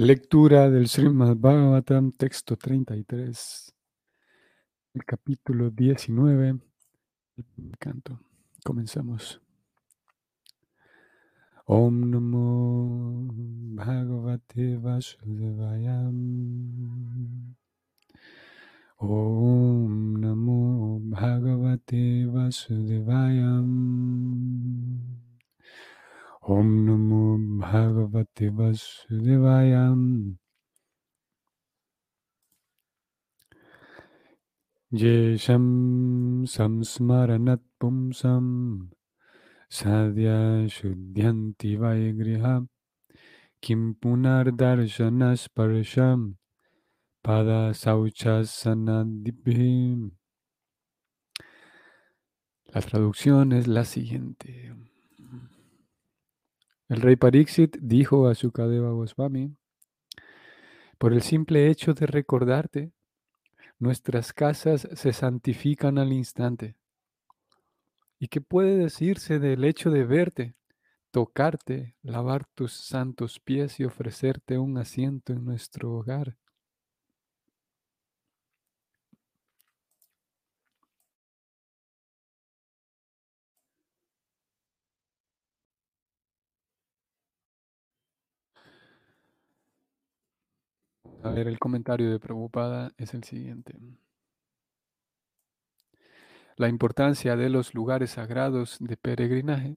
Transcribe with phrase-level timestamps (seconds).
[0.00, 3.74] Lectura del Srimad Bhagavatam, texto 33,
[4.94, 6.50] el capítulo 19,
[7.36, 8.20] el canto.
[8.64, 9.40] Comenzamos.
[11.66, 13.26] Om Namo
[13.74, 16.08] Bhagavate Vasudevaya.
[18.98, 23.64] Om Namo Bhagavate Vasudevaya.
[26.48, 29.92] Om Namo Bhagavate Vasudevaya.
[34.90, 38.88] Yesham Samsmaranat Pumsam
[39.70, 42.66] Sadhya Shuddhyanti Vaigriha
[43.60, 46.36] Kim Punar Darshanas Parasham
[47.22, 50.12] Pada Sauchasanadibhim.
[52.72, 54.72] La traducción es la siguiente.
[56.88, 59.54] El rey Pariksit dijo a Sukadeva Goswami,
[60.96, 62.92] por el simple hecho de recordarte,
[63.78, 66.76] nuestras casas se santifican al instante.
[68.18, 70.54] ¿Y qué puede decirse del hecho de verte,
[71.10, 76.38] tocarte, lavar tus santos pies y ofrecerte un asiento en nuestro hogar?
[91.22, 93.76] A ver, el comentario de Prabhupada es el siguiente.
[96.56, 99.76] La importancia de los lugares sagrados de peregrinaje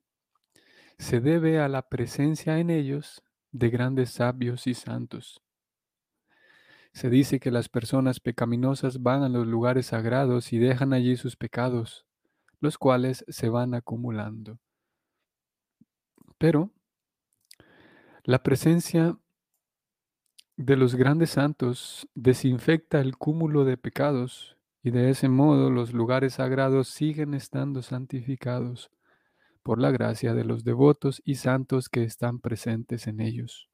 [1.00, 5.42] se debe a la presencia en ellos de grandes sabios y santos.
[6.94, 11.38] Se dice que las personas pecaminosas van a los lugares sagrados y dejan allí sus
[11.38, 12.06] pecados,
[12.60, 14.60] los cuales se van acumulando.
[16.38, 16.72] Pero
[18.24, 19.18] la presencia
[20.62, 26.36] de los grandes santos desinfecta el cúmulo de pecados y de ese modo los lugares
[26.36, 28.92] sagrados siguen estando santificados
[29.64, 33.70] por la gracia de los devotos y santos que están presentes en ellos.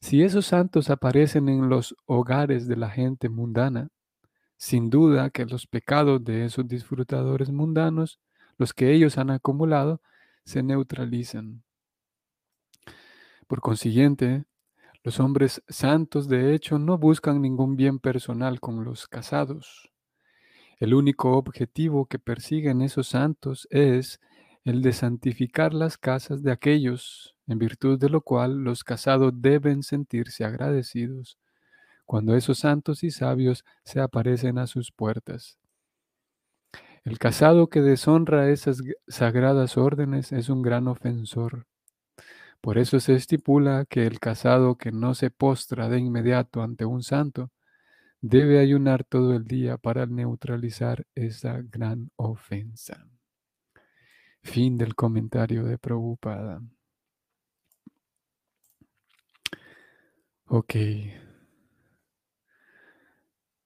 [0.00, 3.88] Si esos santos aparecen en los hogares de la gente mundana,
[4.56, 8.20] sin duda que los pecados de esos disfrutadores mundanos,
[8.56, 10.00] los que ellos han acumulado,
[10.44, 11.62] se neutralizan.
[13.46, 14.44] Por consiguiente,
[15.04, 19.90] los hombres santos de hecho no buscan ningún bien personal con los casados.
[20.78, 24.20] El único objetivo que persiguen esos santos es
[24.64, 29.82] el de santificar las casas de aquellos, en virtud de lo cual los casados deben
[29.82, 31.38] sentirse agradecidos
[32.08, 35.58] cuando esos santos y sabios se aparecen a sus puertas.
[37.04, 41.66] El casado que deshonra esas sagradas órdenes es un gran ofensor.
[42.60, 47.02] Por eso se estipula que el casado que no se postra de inmediato ante un
[47.02, 47.50] santo
[48.20, 53.06] debe ayunar todo el día para neutralizar esa gran ofensa.
[54.42, 56.60] Fin del comentario de Prabhupada.
[60.46, 60.74] Ok.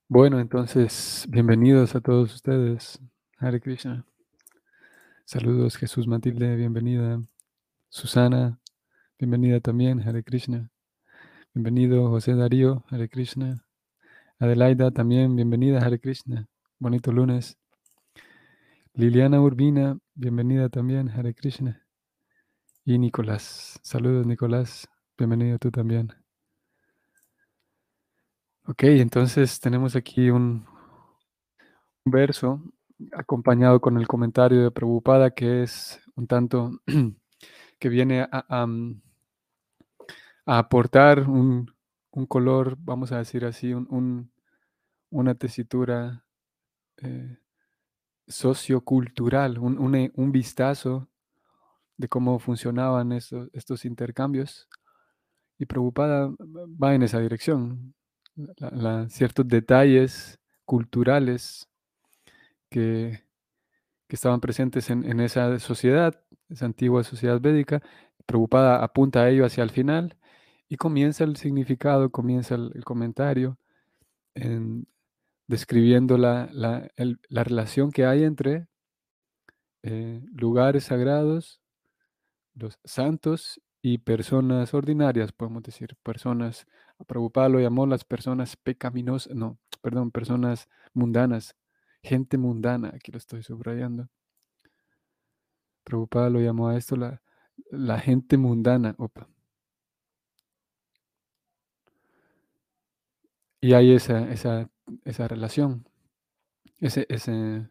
[0.08, 3.00] Bueno, entonces, bienvenidos a todos ustedes.
[3.38, 4.04] Hare Krishna.
[5.24, 7.22] Saludos, Jesús Matilde, bienvenida.
[7.88, 8.60] Susana,
[9.22, 10.68] bienvenida también, Hare Krishna.
[11.54, 13.64] Bienvenido, José Darío, Hare Krishna.
[14.40, 16.48] Adelaida, también, bienvenida, Hare Krishna.
[16.80, 17.56] Bonito lunes.
[18.94, 21.86] Liliana Urbina, bienvenida también, Hare Krishna.
[22.84, 26.12] Y Nicolás, saludos Nicolás, bienvenido tú también.
[28.66, 30.66] Ok, entonces tenemos aquí un,
[32.04, 32.60] verso
[33.12, 36.72] acompañado con el comentario de Prabhupada que es un tanto
[37.78, 38.66] que viene a,
[40.46, 41.72] aportar un,
[42.28, 44.30] color, vamos a decir así, un,
[45.10, 46.24] una tesitura
[46.98, 47.38] eh,
[48.26, 51.08] sociocultural, un, vistazo
[51.96, 54.68] de cómo funcionaban estos, estos intercambios.
[55.58, 56.28] Y Prabhupada
[56.82, 57.94] va en esa dirección.
[59.08, 61.68] ciertos detalles culturales
[62.70, 63.22] que,
[64.08, 67.82] estaban presentes en, esa sociedad, esa antigua sociedad védica.
[68.26, 70.18] Prabhupada apunta a ello hacia el final
[70.72, 73.58] y comienza el significado, comienza el, comentario
[74.34, 74.86] en,
[75.46, 76.48] describiendo la,
[77.28, 78.68] relación que hay entre
[79.82, 81.60] eh, lugares sagrados,
[82.54, 86.66] los santos y personas ordinarias, podemos decir, personas,
[87.06, 91.54] Prabhupada lo llamó las personas pecaminosas, no, perdón, personas mundanas,
[92.02, 94.08] gente mundana, aquí lo estoy subrayando.
[95.84, 97.20] Prabhupada lo llamó a esto la,
[97.70, 98.94] la gente mundana.
[98.96, 99.28] Opa.
[103.62, 104.68] Y hay esa, esa,
[105.04, 105.88] esa relación,
[106.80, 107.66] ese, ese,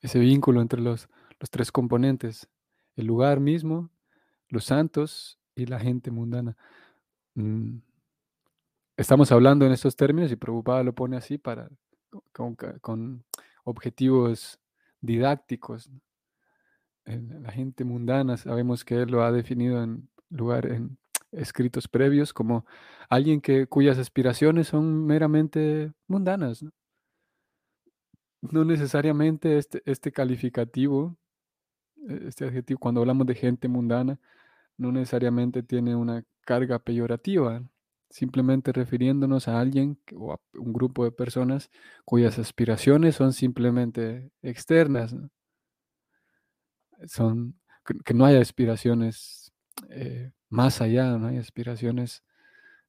[0.00, 2.48] ese vínculo entre los, los tres componentes,
[2.96, 3.90] el lugar mismo,
[4.48, 6.56] los santos y la gente mundana.
[7.34, 7.78] Mm,
[8.96, 11.68] Estamos hablando en estos términos y Prabhupada lo pone así para,
[12.32, 13.24] con, con
[13.64, 14.60] objetivos
[15.00, 15.90] didácticos.
[17.04, 20.98] la gente mundana, sabemos que él lo ha definido en lugar en
[21.32, 22.66] escritos previos como
[23.08, 26.64] alguien que cuyas aspiraciones son meramente mundanas.
[28.42, 31.16] No, necesariamente este, este calificativo,
[32.08, 34.18] eh, este adjetivo, cuando hablamos de gente mundana,
[34.76, 37.62] no necesariamente tiene una carga peyorativa,
[38.10, 41.70] simplemente refiriéndonos a alguien o a un grupo de personas
[42.04, 45.14] cuyas aspiraciones son simplemente externas,
[47.06, 47.58] son
[48.04, 49.52] que, no hay aspiraciones
[49.90, 52.22] eh, más allá, no hay aspiraciones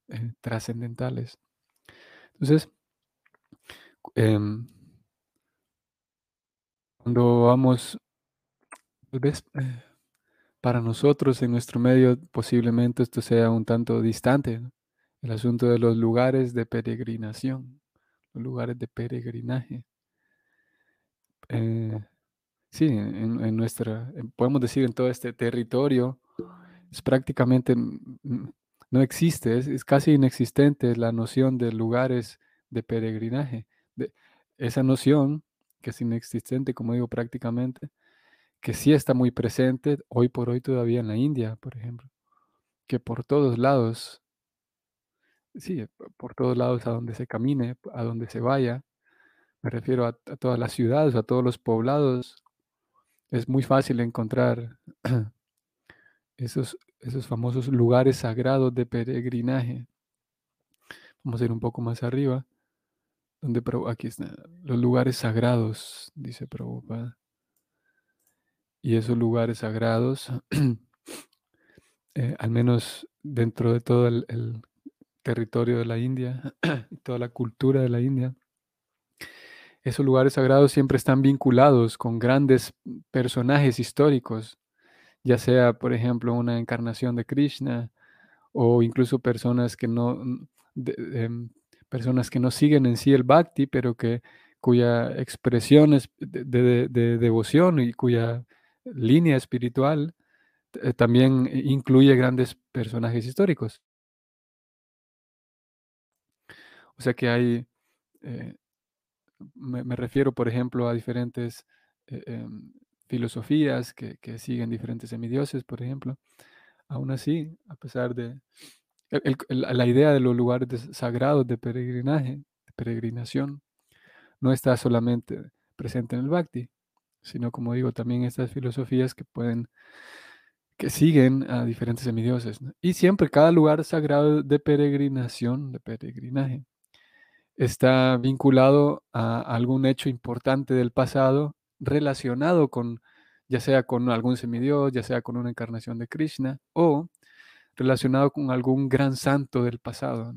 [0.08, 1.38] eh, trascendentales.
[2.34, 2.68] Entonces,
[4.14, 4.66] em,
[6.98, 7.98] cuando vamos,
[9.10, 9.82] tal vez eh,
[10.60, 14.70] para nosotros en nuestro medio posiblemente esto sea un tanto distante, ¿no?
[15.22, 17.80] el asunto de los lugares de peregrinación,
[18.34, 19.84] los lugares de peregrinaje.
[21.48, 21.98] Eh,
[22.70, 26.18] sí, en, en nuestra, podemos decir en todo este territorio,
[27.02, 27.74] prácticamente,
[28.90, 32.38] no existe, es, casi inexistente la noción de lugares
[32.70, 33.66] de peregrinaje.
[33.96, 34.12] De,
[34.58, 35.42] esa noción,
[35.82, 37.90] que es inexistente, como digo, prácticamente,
[38.60, 42.10] que sí está muy presente hoy por hoy todavía en la India, por ejemplo,
[42.86, 44.22] que por todos lados,
[45.54, 48.82] sí, p- por todos lados a donde se camine, a donde se vaya,
[49.62, 52.44] me refiero a, a todas las ciudades, a todos los poblados,
[53.30, 54.78] es muy fácil encontrar
[56.36, 59.86] esos, esos famosos lugares sagrados de peregrinaje.
[61.22, 62.46] Vamos a ir un poco más arriba,
[63.40, 67.18] donde aquí están los lugares sagrados, dice Prabhupada.
[68.82, 70.30] Y esos lugares sagrados,
[72.14, 74.62] eh, al menos dentro de todo el, el
[75.22, 76.54] territorio de la India
[76.90, 78.34] y toda la cultura de la India,
[79.82, 82.72] esos lugares sagrados siempre están vinculados con grandes
[83.10, 84.58] personajes históricos,
[85.24, 87.90] ya sea, por ejemplo, una encarnación de Krishna
[88.52, 90.22] o incluso personas que no,
[90.76, 91.50] em,
[91.88, 94.22] personas que no siguen en sí el bhakti, pero que
[94.60, 98.44] cuya expresión es de, de- de devoción y cuya
[98.84, 100.14] línea espiritual
[100.82, 103.82] eh, también incluye grandes personajes históricos.
[106.98, 107.66] O sea que hay,
[108.22, 108.54] eh,
[109.54, 111.66] me, me refiero, por ejemplo, a diferentes
[112.08, 112.72] eh, em,
[113.06, 116.16] filosofías que, siguen diferentes semidioses, por ejemplo.
[116.88, 118.38] Aún así, a pesar de
[119.48, 123.62] la idea de los lugares sagrados de peregrinaje, de peregrinación,
[124.40, 125.42] no está solamente
[125.76, 126.68] presente en el Bhakti,
[127.22, 129.68] sino, como digo, también estas filosofías que pueden,
[130.76, 132.58] que siguen a diferentes semidioses.
[132.80, 136.64] Y siempre cada lugar sagrado de peregrinación, de peregrinaje,
[137.56, 143.00] está vinculado a algún hecho importante del pasado relacionado con,
[143.48, 147.08] ya sea con algún semidios, ya sea con una encarnación de Krishna o
[147.76, 150.34] relacionado con algún gran santo del pasado.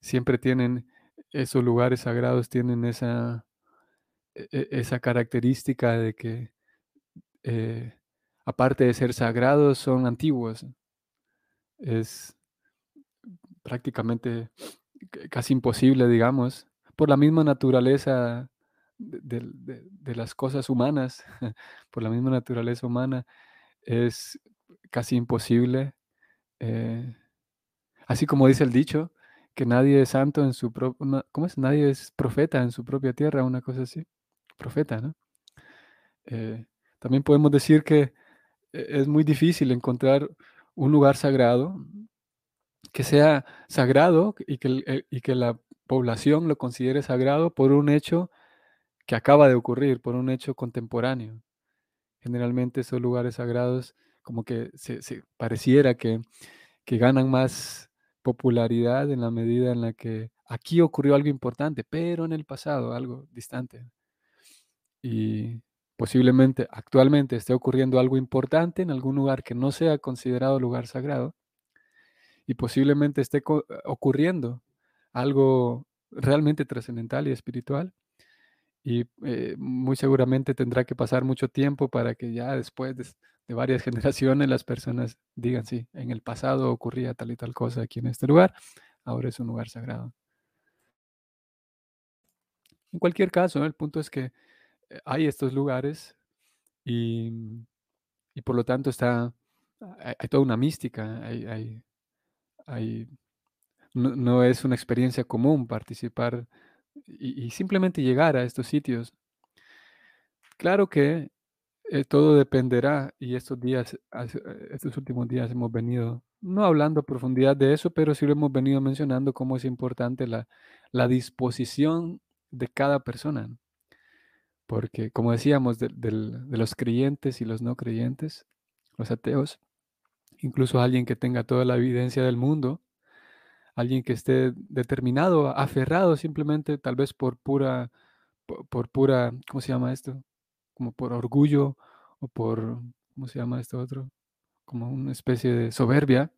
[0.00, 0.86] Siempre tienen,
[1.32, 3.44] esos lugares sagrados tienen esa,
[4.34, 6.52] e- e- esa característica de que,
[7.42, 7.94] eh,
[8.44, 10.64] aparte de ser sagrados, son antiguos.
[11.78, 12.36] Es
[13.62, 14.50] prácticamente
[15.30, 18.48] casi imposible, digamos, por la misma naturaleza
[18.98, 21.24] de, las cosas humanas,
[21.90, 23.26] por la misma naturaleza humana,
[23.82, 24.38] es
[24.90, 25.94] casi imposible.
[26.60, 27.16] eh,
[28.06, 29.12] así como dice el dicho,
[29.54, 31.58] que nadie es santo en su propia, ¿cómo es?
[31.58, 34.06] Nadie es profeta en su propia tierra, una cosa así.
[34.58, 35.14] Profeta, ¿no?
[36.26, 36.66] Eh,
[36.98, 38.12] también podemos decir que
[38.72, 40.30] e- es muy difícil encontrar
[40.74, 41.76] un lugar sagrado
[42.92, 48.30] que sea sagrado y que, y que la población lo considere sagrado por un hecho
[49.08, 51.42] que acaba de ocurrir, por un hecho contemporáneo.
[52.20, 55.00] Generalmente esos lugares sagrados como que se,
[55.38, 56.20] pareciera que,
[56.86, 57.90] que ganan más
[58.22, 62.94] popularidad en la medida en la que aquí ocurrió algo importante, pero en el pasado,
[62.94, 63.86] algo distante.
[65.02, 65.60] Y
[65.96, 71.34] posiblemente actualmente esté ocurriendo algo importante en algún lugar que no sea considerado lugar sagrado
[72.46, 74.62] y posiblemente esté co- ocurriendo
[75.12, 77.92] algo realmente trascendental y espiritual
[78.88, 83.04] y eh, muy seguramente tendrá que pasar mucho tiempo para que ya después de,
[83.54, 83.82] varias
[84.16, 88.06] generaciones las personas digan, sí, en el pasado ocurría tal y tal cosa aquí en
[88.06, 88.54] este lugar,
[89.04, 90.14] ahora es un lugar sagrado.
[92.90, 94.32] En cualquier caso, el punto es que
[94.88, 96.16] eh, hay estos lugares
[96.82, 97.30] y,
[98.34, 99.34] y por lo tanto está,
[100.18, 101.82] hay, toda una mística, hay,
[102.66, 103.08] hay,
[103.92, 106.46] no, no, es una experiencia común participar
[107.06, 109.12] y, simplemente llegar a estos sitios.
[110.56, 111.30] Claro que
[111.90, 117.04] eh, todo dependerá y estos días, eh, estos últimos días hemos venido, no hablando a
[117.04, 120.48] profundidad de eso, pero sí lo hemos venido mencionando cómo es importante la,
[120.92, 123.50] la disposición de cada persona.
[124.66, 128.46] Porque, como decíamos, de, los creyentes y los no creyentes,
[128.98, 129.60] los ateos,
[130.40, 132.82] incluso alguien que tenga toda la evidencia del mundo,
[133.78, 137.90] alguien que esté determinado, aferrado simplemente, tal vez por pura,
[138.46, 140.22] por, pura, ¿cómo se llama esto?
[140.74, 141.76] Como por orgullo
[142.20, 142.80] o por,
[143.14, 144.10] ¿cómo se llama esto otro?
[144.64, 146.32] Como una especie de soberbia.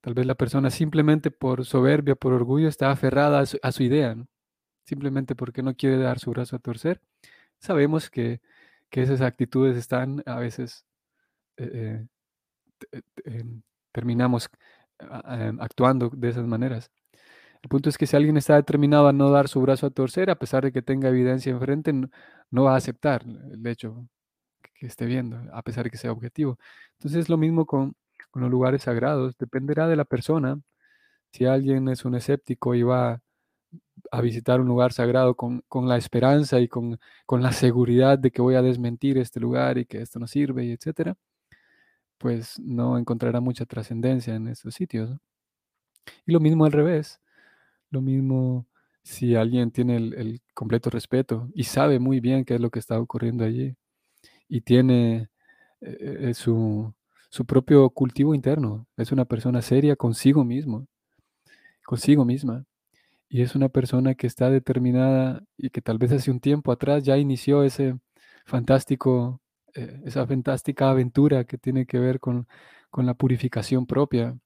[0.00, 4.16] Tal vez la persona simplemente por soberbia, por orgullo, está aferrada a su, idea,
[4.84, 7.00] simplemente porque no quiere dar su brazo a torcer
[7.58, 8.40] sabemos que,
[8.92, 10.84] esas actitudes están a veces,
[11.56, 12.06] eh,
[12.92, 14.50] eh, em, terminamos
[14.98, 16.90] actuando de esas maneras.
[17.62, 20.30] El punto es que si alguien está determinado a no dar su brazo a torcer,
[20.30, 24.08] a pesar de que tenga evidencia enfrente, no, va a aceptar el hecho
[24.74, 26.58] que, esté viendo, a pesar de que sea objetivo.
[26.92, 27.96] Entonces es lo mismo con,
[28.30, 30.60] con los lugares sagrados, dependerá de la persona.
[31.32, 33.22] Si alguien es un escéptico y va
[34.10, 36.98] a visitar un lugar sagrado con, la esperanza y con,
[37.30, 40.72] la seguridad de que voy a desmentir este lugar y que esto no sirve, y
[40.72, 41.16] etcétera,
[42.18, 45.18] pues no encontrará mucha trascendencia en estos sitios.
[46.26, 47.20] Y lo mismo al revés,
[47.90, 48.66] lo mismo
[49.02, 53.00] si alguien tiene el, completo respeto y sabe muy bien qué es lo que está
[53.00, 53.76] ocurriendo allí
[54.48, 55.30] y tiene
[55.80, 56.94] eh, eh, su,
[57.30, 60.88] su propio cultivo interno, es una persona seria consigo mismo,
[61.84, 62.66] consigo misma
[63.28, 67.04] y es una persona que está determinada y que tal vez hace un tiempo atrás
[67.04, 67.98] ya inició ese
[68.46, 69.40] fantástico,
[69.74, 72.46] eh, esa fantástica aventura que tiene que ver con,
[72.96, 74.36] la purificación propia,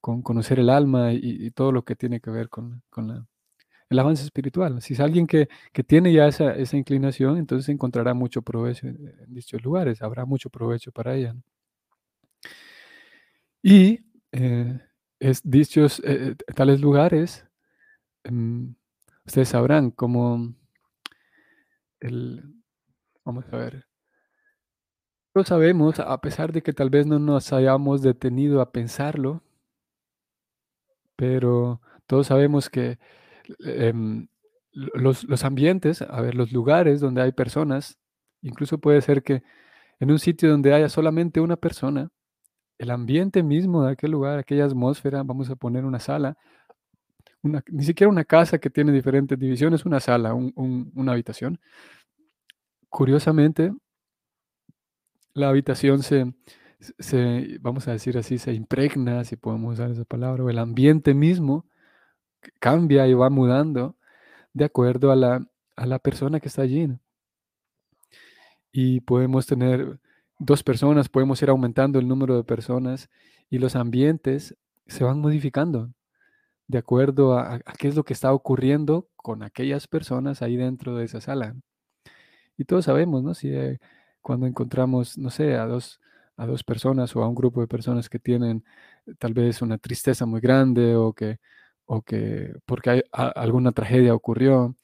[0.00, 2.82] con conocer el alma y, todo lo que tiene que ver con,
[3.90, 4.80] el avance espiritual.
[4.82, 5.48] Si es alguien que,
[5.86, 11.14] tiene ya esa, inclinación, entonces encontrará mucho provecho en, dichos lugares, habrá mucho provecho para
[11.14, 11.34] ella.
[13.62, 14.00] Y
[14.32, 14.80] eh,
[15.20, 17.46] es, dichos eh, tales lugares
[18.24, 18.74] Em,
[19.26, 20.54] ustedes sabrán cómo
[22.00, 22.42] el,
[23.24, 23.86] vamos a ver,
[25.34, 29.42] lo sabemos, a pesar de que tal vez no nos hayamos detenido a pensarlo,
[31.16, 32.98] pero todos sabemos que
[33.60, 34.28] em,
[34.72, 37.98] los, los, ambientes, a ver, los lugares donde hay personas,
[38.42, 39.42] incluso puede ser que
[40.00, 42.10] en un sitio donde haya solamente una persona,
[42.78, 46.36] el ambiente mismo de aquel lugar, aquella atmósfera, vamos a poner una sala,
[47.42, 51.60] ni siquiera una casa que tiene diferentes divisiones, una sala, una habitación.
[52.88, 53.72] Curiosamente,
[55.34, 56.32] la habitación se,
[56.98, 61.14] se, vamos a decir así, se impregna, si podemos usar esa palabra, o el ambiente
[61.14, 61.66] mismo
[62.60, 63.96] cambia y va mudando
[64.52, 65.46] de acuerdo a la,
[65.76, 66.88] a la persona que está allí.
[68.72, 70.00] Y podemos tener
[70.38, 73.10] dos personas, podemos ir aumentando el número de personas
[73.50, 75.92] y los ambientes se van modificando
[76.68, 81.04] de acuerdo a, qué es lo que está ocurriendo con aquellas personas ahí dentro de
[81.04, 81.54] esa sala.
[82.56, 83.34] Y todos sabemos, ¿no?
[83.34, 83.78] Si eh,
[84.22, 86.00] cuando encontramos, no sé, a dos,
[86.36, 88.64] a dos personas o a un grupo de personas que tienen
[89.06, 91.38] eh, tal vez una tristeza muy grande o que,
[91.86, 94.76] o que porque hay, alguna tragedia ocurrió,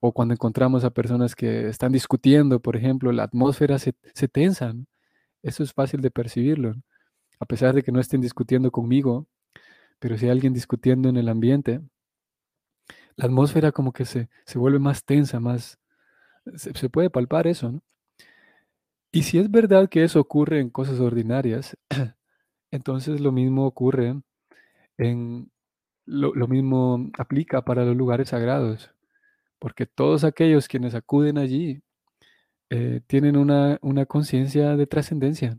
[0.00, 4.74] o cuando encontramos a personas que están discutiendo, por ejemplo, la atmósfera se, se tensa.
[5.42, 6.74] Eso es fácil de percibirlo.
[7.40, 9.26] A pesar de que no estén discutiendo conmigo,
[9.98, 11.80] pero si hay alguien discutiendo en el ambiente,
[13.16, 15.78] la atmósfera como que se, vuelve más tensa, más...
[16.56, 17.82] Se, puede palpar eso, ¿no?
[19.12, 21.76] Y si es verdad que eso ocurre en cosas ordinarias,
[22.70, 24.20] entonces lo mismo ocurre
[24.98, 25.50] en...
[26.08, 28.94] Lo, mismo aplica para los lugares sagrados,
[29.58, 31.82] porque todos aquellos quienes acuden allí
[32.70, 35.58] eh, tienen una, una conciencia de trascendencia.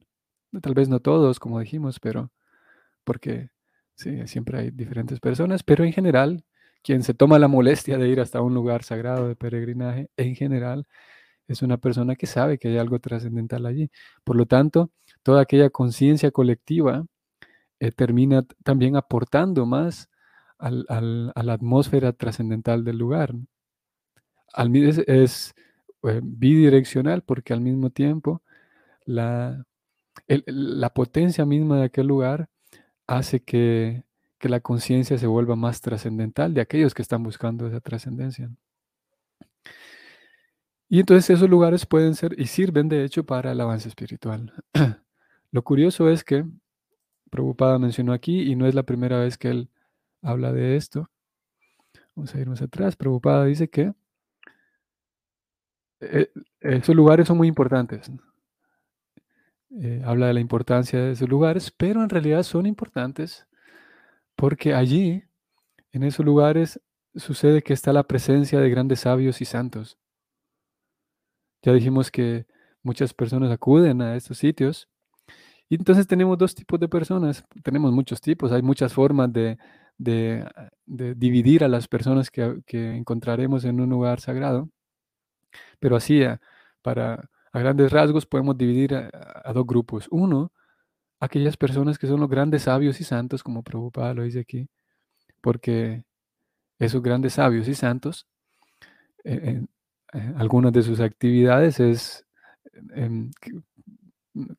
[0.62, 2.32] Tal vez no todos, como dijimos, pero
[3.04, 3.50] porque
[3.98, 6.44] Sí, siempre hay diferentes personas, pero en general,
[6.84, 10.88] quien se toma la molestia de ir hasta un lugar sagrado de peregrinaje, en general,
[11.48, 13.90] es una persona que sabe que hay algo trascendental allí.
[14.24, 14.92] Por lo tanto,
[15.24, 17.06] toda aquella conciencia colectiva
[17.80, 20.10] eh, termina también aportando más
[20.60, 23.34] a la atmósfera trascendental del lugar.
[24.54, 25.54] Al, es, es
[26.04, 28.42] eh, bidireccional porque al mismo tiempo
[29.06, 29.66] la,
[30.28, 32.50] la potencia misma de aquel lugar
[33.08, 34.04] hace que,
[34.40, 38.50] que la conciencia se vuelva más trascendental de aquellos que están buscando esa trascendencia.
[40.90, 44.54] Y entonces esos lugares pueden ser y sirven de hecho para el avance espiritual.
[45.52, 46.46] Lo curioso es que
[47.30, 49.70] Prabhupada mencionó aquí, y no es la primera vez que él
[50.22, 51.10] habla de esto.
[52.16, 52.96] Vamos a ir más atrás.
[52.96, 53.94] Prabhupada dice que
[56.00, 58.10] eh, esos lugares son muy importantes.
[59.72, 63.46] Eh, habla de la importancia de esos lugares, pero en realidad son importantes
[64.36, 65.24] porque allí,
[65.92, 66.80] en esos lugares,
[67.16, 69.98] sucede que está la presencia de grandes sabios y santos.
[71.62, 72.46] Ya dijimos que
[72.84, 74.90] muchas personas acuden a estos sitios.
[75.70, 77.44] Y entonces tenemos dos tipos de personas.
[77.64, 78.52] Tenemos muchos tipos.
[78.52, 79.58] Hay muchas formas de,
[79.98, 82.62] dividir a las personas que,
[82.96, 84.70] encontraremos en un lugar sagrado.
[85.80, 86.22] Pero así,
[86.82, 90.08] para, a grandes rasgos, podemos dividir a, dos grupos.
[90.12, 90.52] Uno,
[91.20, 94.70] aquellas personas que son los grandes sabios y santos, como Prabhupada lo dice aquí,
[95.42, 96.06] porque
[96.80, 98.28] esos grandes sabios y santos
[99.24, 99.66] eh,
[100.18, 102.26] eh, algunas de sus actividades es
[102.96, 103.32] em,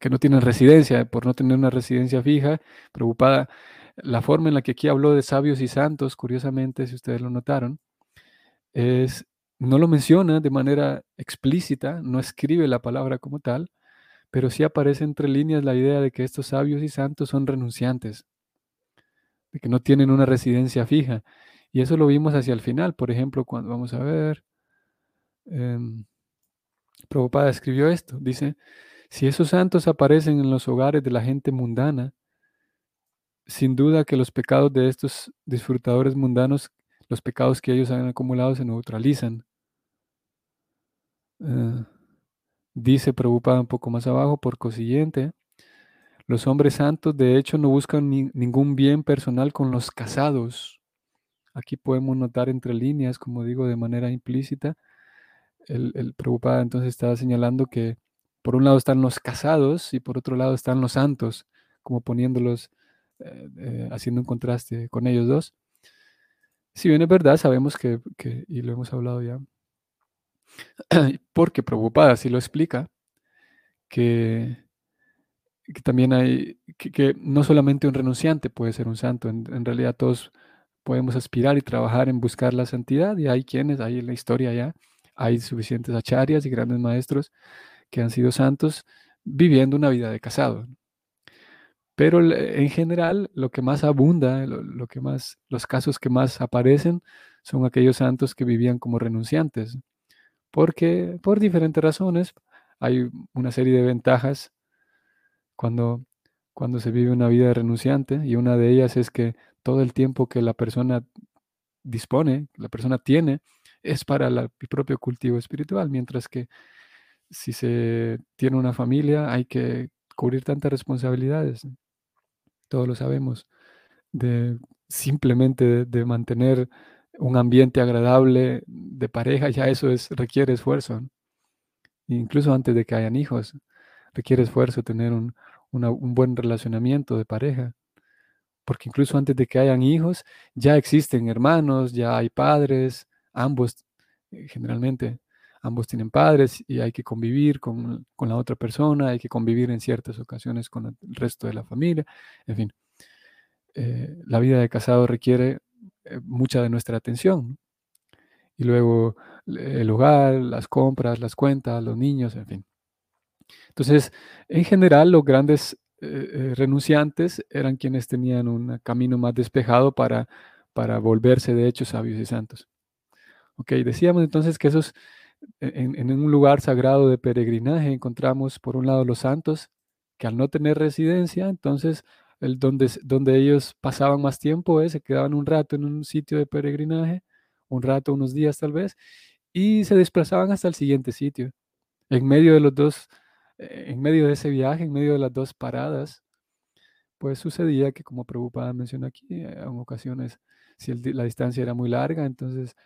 [0.01, 2.61] que, no tienen residencia, por no tener una residencia fija,
[2.93, 3.49] preocupada.
[3.97, 7.31] La forma en la que aquí habló de sabios y santos, curiosamente, si ustedes lo
[7.31, 7.81] notaron,
[8.73, 9.27] es,
[9.59, 13.71] no lo menciona de manera explícita, no escribe la palabra como tal,
[14.31, 18.27] pero sí aparece entre líneas la idea de que estos sabios y santos son renunciantes,
[19.53, 21.23] de que no tienen una residencia fija.
[21.73, 24.45] Y eso lo vimos hacia el final, por ejemplo, cuando vamos a ver,
[25.51, 25.79] eh,
[27.09, 28.19] Prabhupada escribió esto.
[28.21, 28.57] Dice,
[29.11, 32.13] si esos santos aparecen en los hogares de la gente mundana,
[33.47, 36.71] sin duda que los pecados de estos disfrutadores mundanos,
[37.09, 39.45] los pecados que ellos han acumulado, se neutralizan.
[41.41, 41.85] Eh,
[42.75, 45.33] dice Prabhupada un poco más abajo, por consiguiente,
[46.27, 50.79] los hombres santos de hecho no buscan ningún bien personal con los casados.
[51.55, 54.77] Aquí podemos notar entre líneas, como digo, de manera implícita,
[55.67, 57.97] el, el Prabhupada entonces estaba señalando que
[58.43, 61.47] por un lado están los casados y por otro lado están los santos,
[61.83, 62.71] como poniéndolos,
[63.19, 65.55] eh, eh, haciendo un contraste con ellos dos.
[66.75, 68.01] Si bien es verdad, sabemos que,
[68.49, 69.39] y lo hemos hablado ya,
[71.33, 72.89] porque Prabhupada sí lo explica,
[73.89, 74.57] que,
[75.83, 80.33] también hay, que, no solamente un renunciante puede ser un santo, en, en, realidad todos
[80.85, 84.55] podemos aspirar y trabajar en buscar la santidad, y hay quienes, hay en la historia
[84.55, 84.75] ya,
[85.19, 87.33] hay suficientes acharyas y grandes maestros
[87.91, 88.85] que han sido santos
[89.25, 90.67] viviendo una vida de casado.
[91.97, 97.03] Pero en general, lo que más abunda, lo, que más, los casos que más aparecen
[97.43, 99.79] son aquellos santos que vivían como renunciantes,
[100.53, 102.35] porque por diferentes razones
[102.81, 104.53] hay una serie de ventajas
[105.57, 106.05] cuando,
[106.55, 109.93] cuando se vive una vida de renunciante y una de ellas es que todo el
[109.93, 111.05] tiempo que la persona
[111.83, 113.41] dispone, la persona tiene,
[113.83, 116.49] es para el propio cultivo espiritual, mientras que
[117.31, 121.67] si se tiene una familia hay que cubrir tantas responsabilidades,
[122.69, 123.47] todos lo sabemos,
[124.13, 126.69] de simplemente de, mantener
[127.19, 131.03] un ambiente agradable de pareja, ya eso es, requiere esfuerzo.
[132.09, 133.55] Incluso antes de que hayan hijos,
[134.15, 135.35] requiere esfuerzo tener un,
[135.71, 137.75] un buen relacionamiento de pareja
[138.69, 143.08] porque incluso antes de que hayan hijos, ya existen hermanos, ya hay padres,
[143.39, 143.77] ambos,
[144.31, 145.21] eh, generalmente,
[145.63, 149.81] ambos tienen padres y hay que convivir con, la otra persona, hay que convivir en
[149.81, 152.05] ciertas ocasiones con el resto de la familia,
[152.47, 152.73] en fin.
[153.75, 155.59] Eh, la vida de casado requiere
[156.05, 157.59] eh, mucha de nuestra atención.
[158.57, 162.65] Y luego el hogar, las compras, las cuentas, los niños, en fin.
[163.69, 164.13] Entonces,
[164.49, 170.29] en general, los grandes renunciantes eran quienes tenían un camino más despejado para,
[170.73, 172.69] para volverse de hecho sabios y santos.
[173.59, 174.95] Ok, decíamos entonces que esos,
[175.61, 179.69] en, un lugar sagrado de peregrinaje encontramos por un lado los santos,
[180.19, 182.05] que al no tener residencia, entonces
[182.41, 186.39] el donde, donde ellos pasaban más tiempo, eh, se quedaban un rato en un sitio
[186.39, 187.23] de peregrinaje,
[187.69, 188.97] un rato, unos días tal vez,
[189.53, 191.51] y se desplazaban hasta el siguiente sitio.
[192.11, 193.09] En medio de los dos,
[193.59, 196.23] eh, en medio de ese viaje, en medio de las dos paradas,
[197.19, 200.41] pues sucedía que como Prabhupada menciona aquí, eh, en ocasiones,
[200.79, 202.77] si la distancia era muy larga, entonces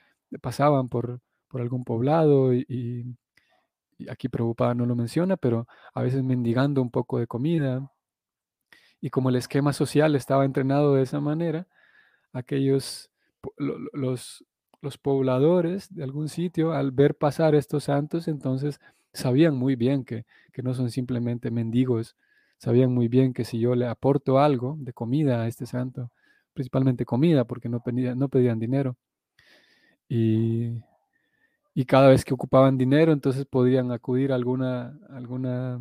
[0.40, 3.16] pasaban por, por algún poblado y,
[4.11, 7.88] aquí preocupada no lo menciona, pero a veces mendigando un poco de comida.
[9.01, 11.66] Y como el esquema social estaba entrenado de esa manera,
[12.33, 13.11] aquellos,
[13.92, 14.45] los,
[14.81, 18.81] los pobladores de algún sitio, al ver pasar estos santos, entonces
[19.12, 22.16] sabían muy bien que, que no son simplemente mendigos,
[22.59, 26.11] sabían muy bien que si yo le aporto algo de comida a este santo,
[26.55, 27.83] principalmente comida, porque no
[28.16, 28.97] no pedían dinero.
[30.14, 30.83] Y,
[31.75, 35.81] y, cada vez que ocupaban dinero, entonces podían acudir a alguna, alguna,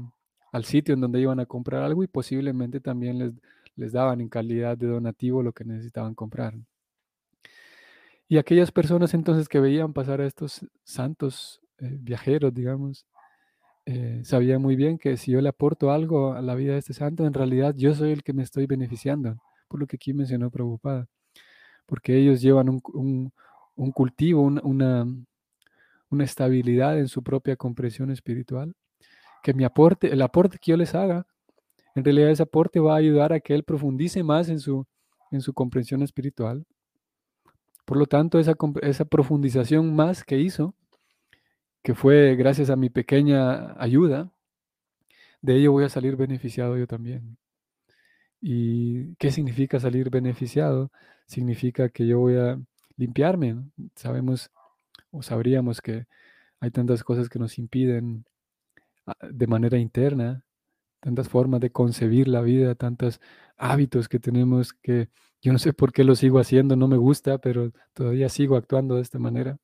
[0.54, 3.34] al sitio en donde iban a comprar algo y posiblemente también les,
[3.76, 6.54] les daban en calidad de donativo lo que necesitaban comprar.
[8.30, 13.06] Y aquellas personas entonces que veían pasar a estos santos eh, viajeros, digamos,
[13.86, 16.94] eh, sabía muy bien que si yo le aporto algo a la vida de este
[16.94, 19.36] santo, en realidad yo soy el que me estoy beneficiando,
[19.68, 21.08] por lo que aquí mencionó Prabhupada,
[21.86, 23.34] porque ellos llevan un,
[23.76, 25.06] cultivo, una,
[26.10, 28.76] una estabilidad en su propia comprensión espiritual,
[29.42, 31.26] que mi aporte, el aporte que yo les haga,
[31.96, 34.86] en realidad ese aporte va a ayudar a que él profundice más en su,
[35.32, 36.66] en su comprensión espiritual.
[37.86, 40.76] Por lo tanto, esa, esa profundización más que hizo,
[41.84, 44.32] que fue gracias a mi pequeña ayuda,
[45.42, 47.38] de ello voy a salir beneficiado yo también.
[48.40, 50.92] ¿Y qué significa salir beneficiado?
[51.26, 52.60] Significa que yo voy a
[52.98, 53.58] limpiarme.
[53.96, 54.52] Sabemos
[55.12, 56.08] o sabríamos que
[56.60, 58.26] hay tantas cosas que nos impiden
[59.08, 60.44] ah, de manera interna,
[61.00, 63.20] tantas formas de concebir la vida, tantos
[63.58, 65.10] hábitos que tenemos que
[65.42, 68.96] yo no sé por qué lo sigo haciendo, no me gusta, pero todavía sigo actuando
[68.96, 69.60] de esta manera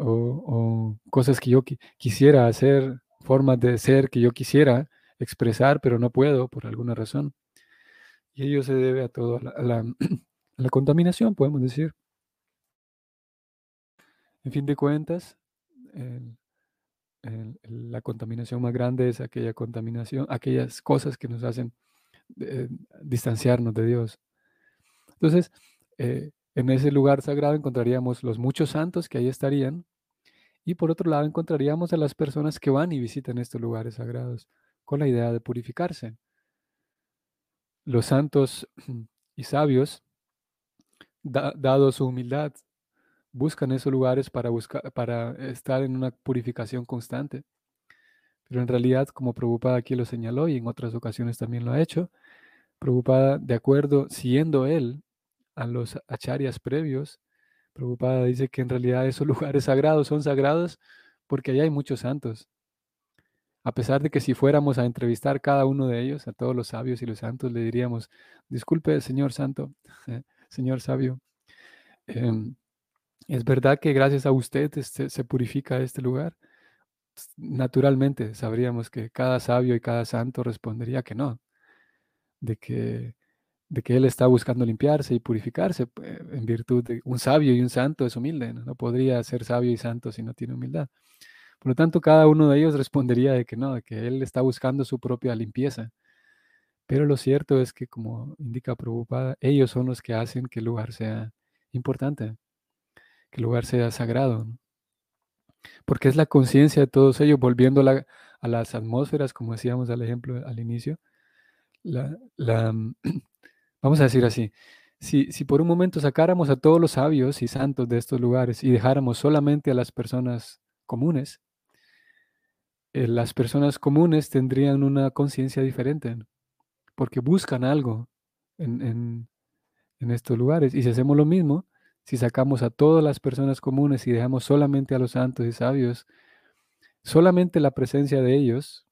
[0.00, 1.62] o, cosas que yo
[1.98, 7.34] quisiera hacer, formas de ser que yo quisiera expresar, pero no puedo por alguna razón.
[8.34, 9.84] Y ello se debe a todo, a la,
[10.70, 11.92] contaminación, podemos decir.
[14.44, 15.36] En fin de cuentas,
[17.22, 21.72] la contaminación más grande es aquella contaminación, aquellas cosas que nos hacen
[22.40, 22.68] eh,
[23.02, 24.18] distanciarnos de Dios.
[25.14, 25.50] Entonces,
[25.98, 29.84] eh, en ese lugar sagrado encontraríamos los muchos santos que ahí estarían
[30.64, 34.48] y por otro lado encontraríamos a las personas que van y visitan estos lugares sagrados
[34.84, 36.16] con la idea de purificarse.
[37.84, 38.68] Los santos
[39.36, 40.02] y sabios,
[41.22, 42.52] dado su humildad,
[43.32, 47.44] buscan esos lugares para, buscar, para estar en una purificación constante.
[48.48, 51.80] Pero en realidad, como Prabhupada aquí lo señaló y en otras ocasiones también lo ha
[51.80, 52.10] hecho,
[52.80, 55.02] Prabhupada, de acuerdo, siendo él
[55.54, 57.20] a los acharyas previos,
[57.74, 60.78] Prabhupada dice que en realidad esos lugares sagrados son sagrados
[61.26, 62.48] porque allá hay muchos santos.
[63.62, 66.68] A pesar de que si fuéramos a entrevistar cada uno de ellos, a todos los
[66.68, 68.10] sabios y los santos, le diríamos,
[68.48, 69.72] disculpe, señor santo,
[70.48, 71.20] señor sabio,
[72.06, 72.56] em,
[73.28, 76.36] es verdad que gracias a usted este, se purifica este lugar.
[77.36, 81.40] Naturalmente sabríamos que cada sabio y cada santo respondería que no,
[82.40, 83.14] de que
[83.70, 87.60] de que él está buscando limpiarse y purificarse pues, en virtud de un sabio y
[87.60, 88.74] un santo es humilde, ¿no?
[88.74, 90.88] podría ser sabio y santo si no tiene humildad.
[91.60, 94.40] Por lo tanto, cada uno de ellos respondería de que no, de que él está
[94.42, 95.90] buscando su propia limpieza.
[96.86, 100.66] Pero lo cierto es que, como indica Prabhupada, ellos son los que hacen que el
[100.66, 101.32] lugar sea
[101.72, 102.36] importante,
[103.30, 104.46] que el lugar sea sagrado.
[105.84, 110.46] Porque es la conciencia de todos ellos, volviendo a, las atmósferas, como decíamos al ejemplo
[110.46, 110.98] al inicio,
[111.82, 112.16] la,
[113.82, 114.52] Vamos a decir así,
[115.00, 118.70] si, por un momento sacáramos a todos los sabios y santos de estos lugares y
[118.70, 121.40] dejáramos solamente a las personas comunes,
[122.92, 126.16] eh, las personas comunes tendrían una conciencia diferente,
[126.94, 128.08] porque buscan algo
[128.58, 129.28] en,
[130.00, 130.74] estos lugares.
[130.74, 131.66] Y si hacemos lo mismo,
[132.04, 136.06] si sacamos a todas las personas comunes y dejamos solamente a los santos y sabios,
[137.02, 138.86] solamente la presencia de ellos,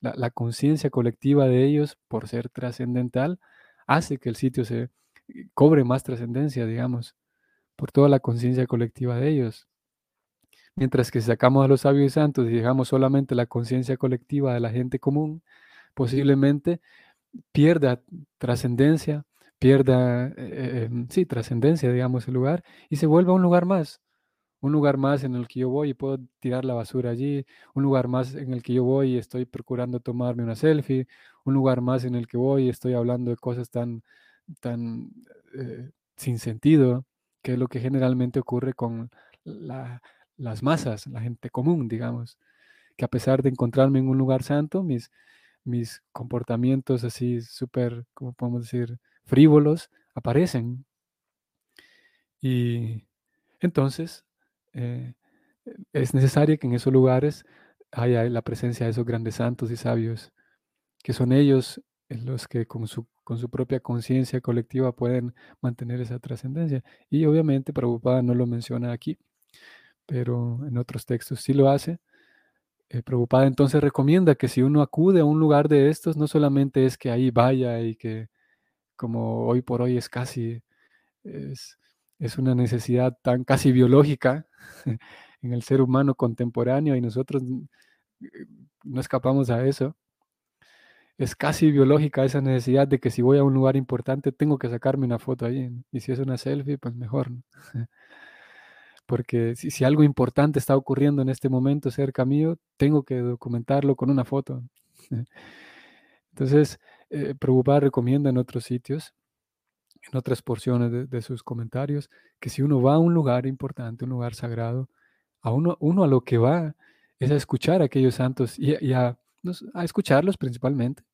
[0.00, 3.38] la conciencia colectiva de ellos, por ser trascendental,
[3.86, 4.82] hace que el sitio se
[5.28, 7.14] eh, cobre más trascendencia, digamos,
[7.76, 9.68] por toda la conciencia colectiva de ellos.
[10.74, 14.54] Mientras que si sacamos a los sabios y santos y dejamos solamente la conciencia colectiva
[14.54, 15.42] de la gente común,
[15.94, 16.80] posiblemente
[17.52, 18.02] pierda
[18.38, 19.24] trascendencia,
[19.62, 24.00] pierda, eh, em, sí, trascendencia, digamos, el lugar, y se vuelva un lugar más,
[24.60, 27.82] un lugar más en el que yo voy y puedo tirar la basura allí, un
[27.84, 31.08] lugar más en el que yo voy y estoy procurando tomarme una selfie,
[31.44, 34.02] un lugar más en el que voy y estoy hablando de cosas tan,
[34.60, 35.10] tan
[35.54, 37.06] eh, sin sentido,
[37.42, 39.10] que es lo que generalmente ocurre con
[40.36, 42.38] las masas, la gente común, digamos,
[42.96, 45.10] que a pesar de encontrarme en un lugar santo, mis,
[45.64, 50.84] mis comportamientos así súper, como podemos decir, frívolos, aparecen.
[52.40, 53.04] Y
[53.60, 54.24] entonces
[54.72, 55.14] eh,
[55.92, 57.44] es necesario que en esos lugares
[57.92, 60.32] haya la presencia de esos grandes santos y sabios,
[61.02, 66.18] que son ellos los que con su, con su propia conciencia colectiva pueden mantener esa
[66.18, 66.82] trascendencia.
[67.10, 69.18] Y obviamente Prabhupada no lo menciona aquí,
[70.06, 71.98] pero en otros textos sí lo hace.
[72.88, 76.86] Eh, Prabhupada entonces recomienda que si uno acude a un lugar de estos, no solamente
[76.86, 78.28] es que ahí vaya y que
[78.96, 80.62] como hoy por hoy es casi,
[81.24, 81.78] es,
[82.18, 84.46] es una necesidad tan casi biológica
[85.42, 87.42] en el ser humano contemporáneo y nosotros
[88.84, 89.96] no escapamos a eso.
[91.18, 94.68] Es casi biológica esa necesidad de que si voy a un lugar importante tengo que
[94.68, 95.70] sacarme una foto ahí.
[95.92, 97.30] Y si es una selfie, pues mejor.
[99.06, 103.96] Porque si, si algo importante está ocurriendo en este momento cerca mío, tengo que documentarlo
[103.96, 104.62] con una foto.
[106.32, 106.78] Entonces,
[107.12, 109.14] eh, Prabhupada recomienda en otros sitios,
[110.10, 114.10] en otras porciones de, sus comentarios, que si uno va a un lugar importante, un
[114.10, 114.88] lugar sagrado,
[115.42, 116.74] a uno, uno a lo que va
[117.18, 119.16] es a escuchar a aquellos santos y, a,
[119.74, 121.04] a, escucharlos principalmente,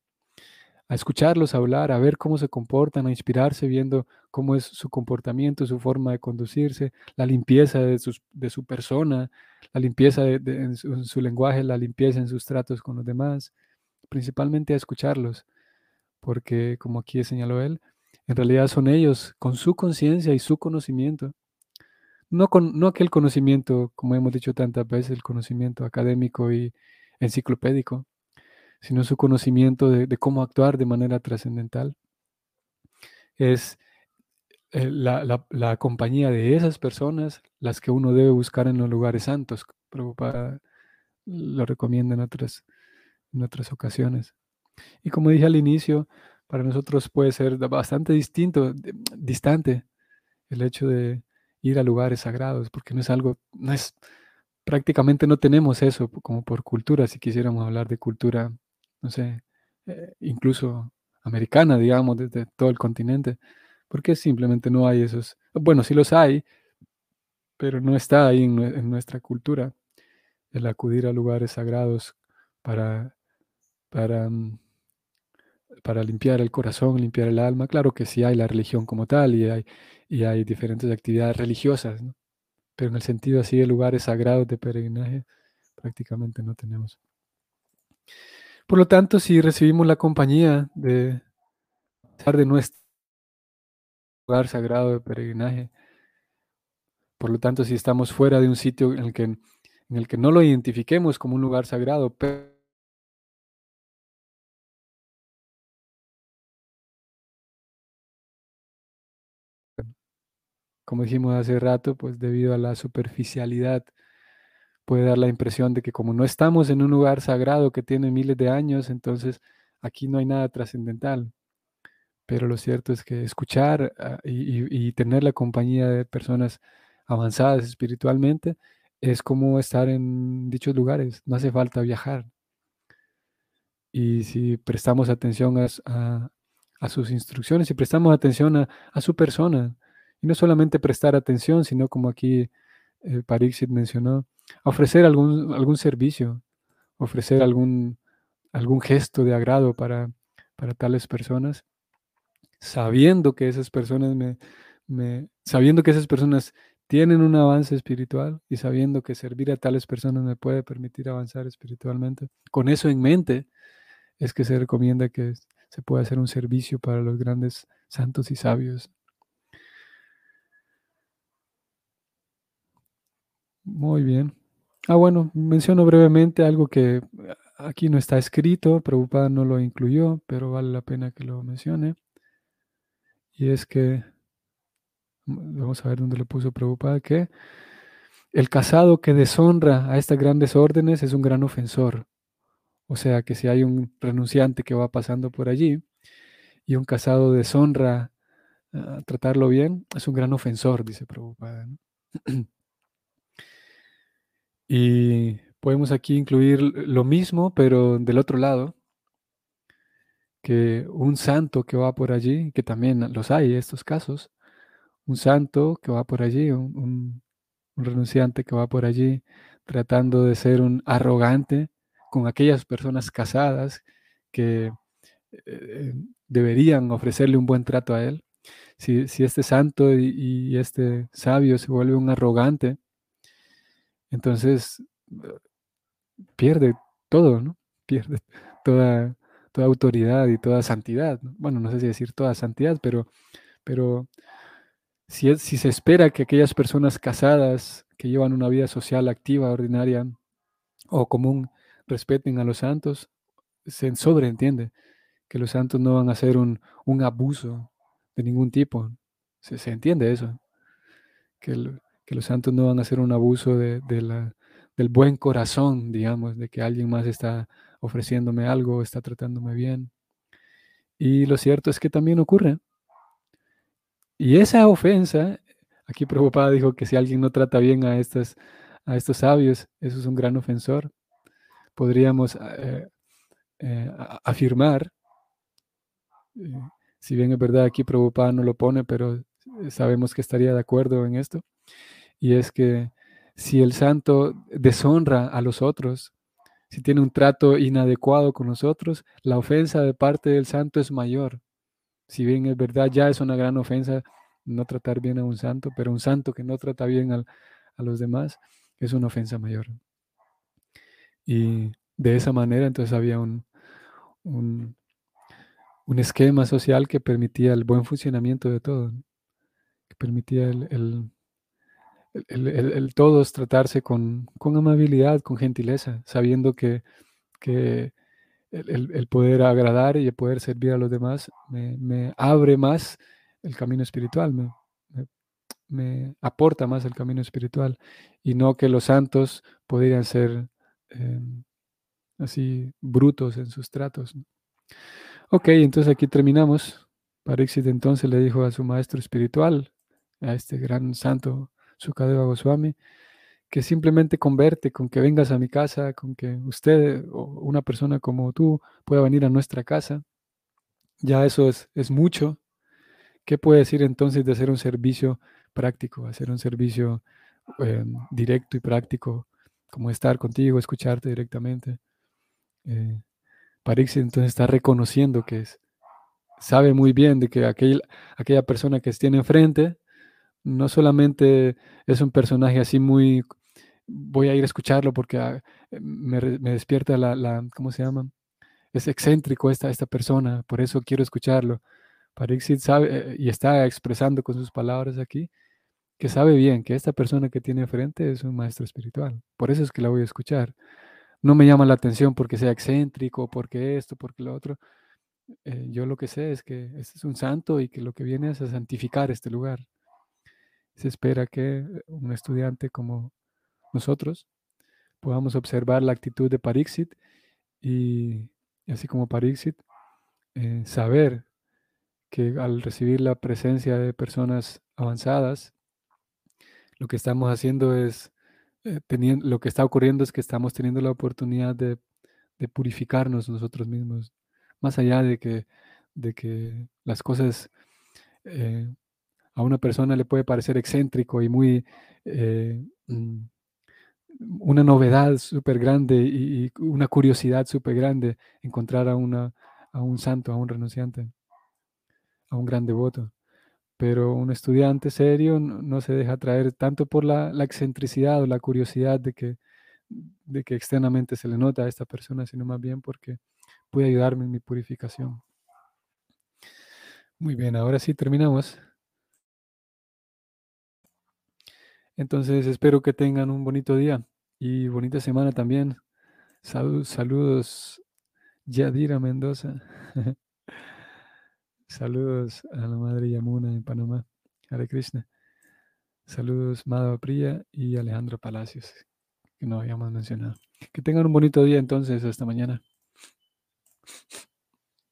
[0.87, 5.65] a escucharlos hablar, a ver cómo se comportan, a inspirarse viendo cómo es su comportamiento,
[5.65, 9.29] su forma de conducirse, la limpieza de, su persona,
[9.73, 13.53] la limpieza de, en, su, lenguaje, la limpieza en sus tratos con los demás,
[14.09, 15.45] principalmente a escucharlos,
[16.19, 17.81] porque como aquí señaló él,
[18.27, 21.33] en realidad son ellos con su conciencia y su conocimiento
[22.29, 26.73] no, con, no aquel conocimiento, como hemos dicho tantas veces, el conocimiento académico y
[27.19, 28.05] enciclopédico,
[28.81, 31.95] sino su conocimiento de, cómo actuar de manera trascendental.
[33.37, 33.79] Es
[34.71, 39.65] eh, la, compañía de esas personas las que uno debe buscar en los lugares santos.
[39.89, 40.59] Prabhupada
[41.25, 42.63] lo recomienda en otras,
[43.33, 44.35] en otras ocasiones.
[45.03, 46.07] Y como dije al inicio,
[46.47, 48.73] para nosotros puede ser bastante distinto,
[49.15, 49.85] distante
[50.49, 51.23] el hecho de,
[51.61, 53.95] ir a lugares sagrados, porque no es algo, no es,
[54.63, 58.51] prácticamente no tenemos eso como por cultura, si quisiéramos hablar de cultura,
[59.01, 59.43] no sé,
[59.87, 60.91] eh, incluso
[61.23, 63.37] americana, digamos, desde todo el continente,
[63.87, 66.43] porque simplemente no hay esos, bueno, sí los hay,
[67.57, 69.73] pero no está ahí en, nuestra cultura
[70.51, 72.15] el acudir a lugares sagrados
[72.61, 73.15] para,
[73.89, 74.59] para mm,
[75.83, 77.67] para limpiar el corazón, limpiar el alma.
[77.67, 79.65] Claro que sí hay la religión como tal y hay,
[80.07, 82.01] y hay diferentes actividades religiosas,
[82.75, 85.25] pero en el sentido así de lugares sagrados de peregrinaje
[85.75, 86.99] prácticamente no tenemos.
[88.67, 91.21] Por lo tanto, si recibimos la compañía de
[92.25, 92.77] de nuestro
[94.27, 95.71] lugar sagrado de peregrinaje,
[97.17, 99.39] por lo tanto, si estamos fuera de un sitio en el que, en
[99.89, 102.48] el que no lo identifiquemos como un lugar sagrado, pero
[110.89, 113.85] como dijimos hace rato, pues debido a la superficialidad,
[114.85, 118.09] puede dar la impresión de que como no estamos en un lugar sagrado que tiene
[118.09, 119.39] miles de años, entonces
[119.81, 121.31] aquí no hay nada trascendental.
[122.25, 126.59] Pero lo cierto es que escuchar ah, y, tener la compañía de personas
[127.05, 128.57] avanzadas espiritualmente
[128.99, 132.25] es como estar en dichos lugares, no hace falta viajar.
[133.91, 136.31] Y si prestamos atención a,
[136.89, 139.75] sus instrucciones, si prestamos atención a su persona,
[140.21, 142.49] y no solamente prestar atención, sino como aquí
[143.01, 144.25] eh, Parixit mencionó,
[144.63, 146.41] ofrecer algún, algún servicio,
[146.97, 147.97] ofrecer algún,
[148.51, 150.11] algún gesto de agrado para,
[150.55, 151.63] para tales personas,
[152.59, 154.37] sabiendo que esas personas me,
[155.45, 156.53] sabiendo que esas personas
[156.87, 161.47] tienen un avance espiritual y sabiendo que servir a tales personas me puede permitir avanzar
[161.47, 162.29] espiritualmente.
[162.51, 163.47] Con eso en mente
[164.17, 165.33] es que se recomienda que
[165.69, 168.91] se pueda hacer un servicio para los grandes santos y sabios.
[173.73, 174.33] Muy bien.
[174.87, 177.01] Ah, bueno, menciono brevemente algo que
[177.57, 181.95] aquí no está escrito, Prabhupada no lo incluyó, pero vale la pena que lo mencione.
[183.37, 184.03] Y es que,
[185.25, 187.29] vamos a ver dónde lo puso Prabhupada, que
[188.33, 192.07] el casado que deshonra a estas grandes órdenes es un gran ofensor.
[192.87, 195.83] O sea que si hay un renunciante que va pasando por allí
[196.65, 198.11] y un casado deshonra
[198.73, 201.67] a tratarlo bien, es un gran ofensor, dice Prabhupada.
[204.69, 208.75] Y podemos aquí incluir lo mismo, pero del otro lado,
[210.41, 214.31] que un santo que va por allí, que también los hay estos casos,
[215.05, 217.21] un santo que va por allí, un,
[217.75, 219.23] renunciante que va por allí
[219.65, 221.69] tratando de ser un arrogante
[222.11, 223.83] con aquellas personas casadas
[224.31, 224.71] que
[225.45, 225.93] eh,
[226.27, 228.23] deberían ofrecerle un buen trato a él.
[228.77, 232.77] Si, este santo y, este sabio se vuelve un arrogante,
[234.11, 234.83] entonces
[236.35, 236.73] pierde
[237.09, 237.57] todo, ¿no?
[237.85, 238.19] Pierde
[238.63, 239.15] toda,
[239.51, 241.19] toda autoridad y toda santidad.
[241.21, 243.07] Bueno, no sé si decir toda santidad, pero,
[243.63, 244.07] pero
[245.07, 250.05] si, si se espera que aquellas personas casadas que llevan una vida social activa, ordinaria
[250.87, 251.49] o común,
[251.87, 253.09] respeten a los santos,
[253.65, 254.71] se sobreentiende
[255.27, 257.71] que los santos no van a hacer un, un abuso
[258.15, 258.91] de ningún tipo.
[259.39, 260.39] Se, se entiende eso,
[261.39, 266.35] que, que los santos no van a hacer un abuso de, del buen corazón, digamos,
[266.35, 267.47] de que alguien más está
[267.81, 269.91] ofreciéndome algo, está tratándome bien.
[270.97, 272.57] Y lo cierto es que también ocurre.
[274.17, 275.39] Y esa ofensa,
[275.85, 280.05] aquí Prabhupada dijo que si alguien no trata bien a, a estos sabios, eso es
[280.07, 280.91] un gran ofensor.
[281.75, 282.87] Podríamos eh,
[283.59, 283.91] eh,
[284.23, 284.91] afirmar,
[286.43, 286.59] eh,
[286.99, 289.23] si bien es verdad aquí Prabhupada no lo pone, pero
[289.69, 291.41] sabemos que estaría de acuerdo en esto,
[292.19, 292.91] y es que
[293.35, 296.13] si el santo deshonra a los otros,
[296.69, 300.91] si tiene un trato inadecuado con los otros, la ofensa de parte del santo es
[300.91, 301.41] mayor.
[302.07, 304.03] Si bien es verdad, ya es una gran ofensa
[304.45, 307.25] no tratar bien a un santo, pero un santo que no trata bien al-
[307.77, 308.39] a los demás
[308.79, 309.67] es una ofensa mayor.
[311.25, 313.45] Y de esa manera entonces había un,
[314.23, 314.75] un,
[315.85, 318.91] un esquema social que permitía el buen funcionamiento de todo,
[319.87, 321.11] que permitía el, el-
[322.13, 326.83] el- el- el- todos tratarse con, con amabilidad, con gentileza, sabiendo que,
[327.39, 327.93] que
[328.51, 332.97] el, poder agradar y el poder servir a los demás me, me abre más
[333.43, 334.51] el camino espiritual, me,
[335.67, 337.77] me- aporta más el camino espiritual
[338.23, 340.47] y no que los santos podrían ser
[340.89, 341.19] eh,
[342.17, 344.15] así brutos en sus tratos.
[345.29, 346.87] Ok, entonces aquí terminamos.
[347.23, 349.71] Parixit entonces le dijo a su maestro espiritual,
[350.21, 352.75] a este gran santo Sukadeva Goswami,
[353.49, 357.99] que simplemente converte con que vengas a mi casa, con que usted o una persona
[357.99, 360.03] como tú pueda venir a nuestra casa.
[360.99, 362.37] Ya eso es, es mucho.
[363.25, 365.19] ¿Qué puede decir entonces de hacer un servicio
[365.53, 367.01] práctico, hacer un servicio
[367.59, 369.27] eh, directo y práctico,
[369.71, 371.79] como estar contigo, escucharte directamente?
[372.65, 373.01] Eh,
[373.65, 375.59] entonces está reconociendo que es,
[376.39, 377.81] sabe muy bien de que aquel,
[378.17, 379.77] aquella persona que tiene enfrente
[380.43, 381.55] no solamente
[381.87, 383.23] es un personaje así muy,
[383.87, 388.09] voy a ir a escucharlo porque ah, me, despierta la, ¿cómo se llama?
[388.73, 391.61] Es excéntrico esta, esta persona, por eso quiero escucharlo.
[392.13, 395.29] Parixit sabe eh, y está expresando con sus palabras aquí
[395.99, 399.21] que sabe bien que esta persona que tiene enfrente es un maestro espiritual.
[399.37, 400.55] Por eso es que la voy a escuchar.
[401.21, 404.57] No me llama la atención porque sea excéntrico, porque esto, porque lo otro.
[405.45, 408.03] Eh, yo lo que sé es que este es un santo y que lo que
[408.03, 409.59] viene es a santificar este lugar.
[410.79, 413.11] Se espera que un estudiante como
[413.73, 414.25] nosotros
[415.01, 416.95] podamos observar la actitud de Parixit
[417.61, 418.29] y,
[418.65, 419.61] así como Parixit,
[420.35, 421.25] eh, saber
[422.09, 425.53] que al recibir la presencia de personas avanzadas,
[426.77, 428.13] lo que estamos haciendo es,
[428.63, 431.77] eh, teniendo, lo que está ocurriendo es que estamos teniendo la oportunidad de,
[432.37, 434.13] de purificarnos nosotros mismos,
[434.61, 435.45] más allá de que,
[435.93, 437.49] de que las cosas
[438.23, 438.73] eh,
[439.39, 441.65] a una persona le puede parecer excéntrico y muy...
[442.05, 443.19] eh, mm,
[444.19, 449.33] una novedad súper grande y, una curiosidad súper grande encontrar a, una,
[449.71, 451.09] a un santo, a un renunciante,
[452.29, 453.11] a un gran devoto.
[453.77, 458.39] Pero un estudiante serio no, se deja atraer tanto por la, la excentricidad o la
[458.39, 459.37] curiosidad de que,
[460.25, 463.19] de que externamente se le nota a esta persona, sino más bien porque
[463.69, 465.21] puede ayudarme en mi purificación.
[467.19, 468.59] Muy bien, ahora sí terminamos.
[471.99, 474.01] Entonces espero que tengan un bonito día
[474.39, 475.75] y bonita semana también.
[476.41, 477.81] Salud, saludos,
[478.45, 479.61] Yadira Mendoza.
[481.67, 484.05] saludos a la madre Yamuna en Panamá.
[484.49, 485.05] Hare Krishna.
[486.05, 488.73] Saludos Madhava Priya y Alejandro Palacios,
[489.37, 490.35] que no habíamos mencionado.
[490.71, 492.61] Que tengan un bonito día entonces, hasta mañana.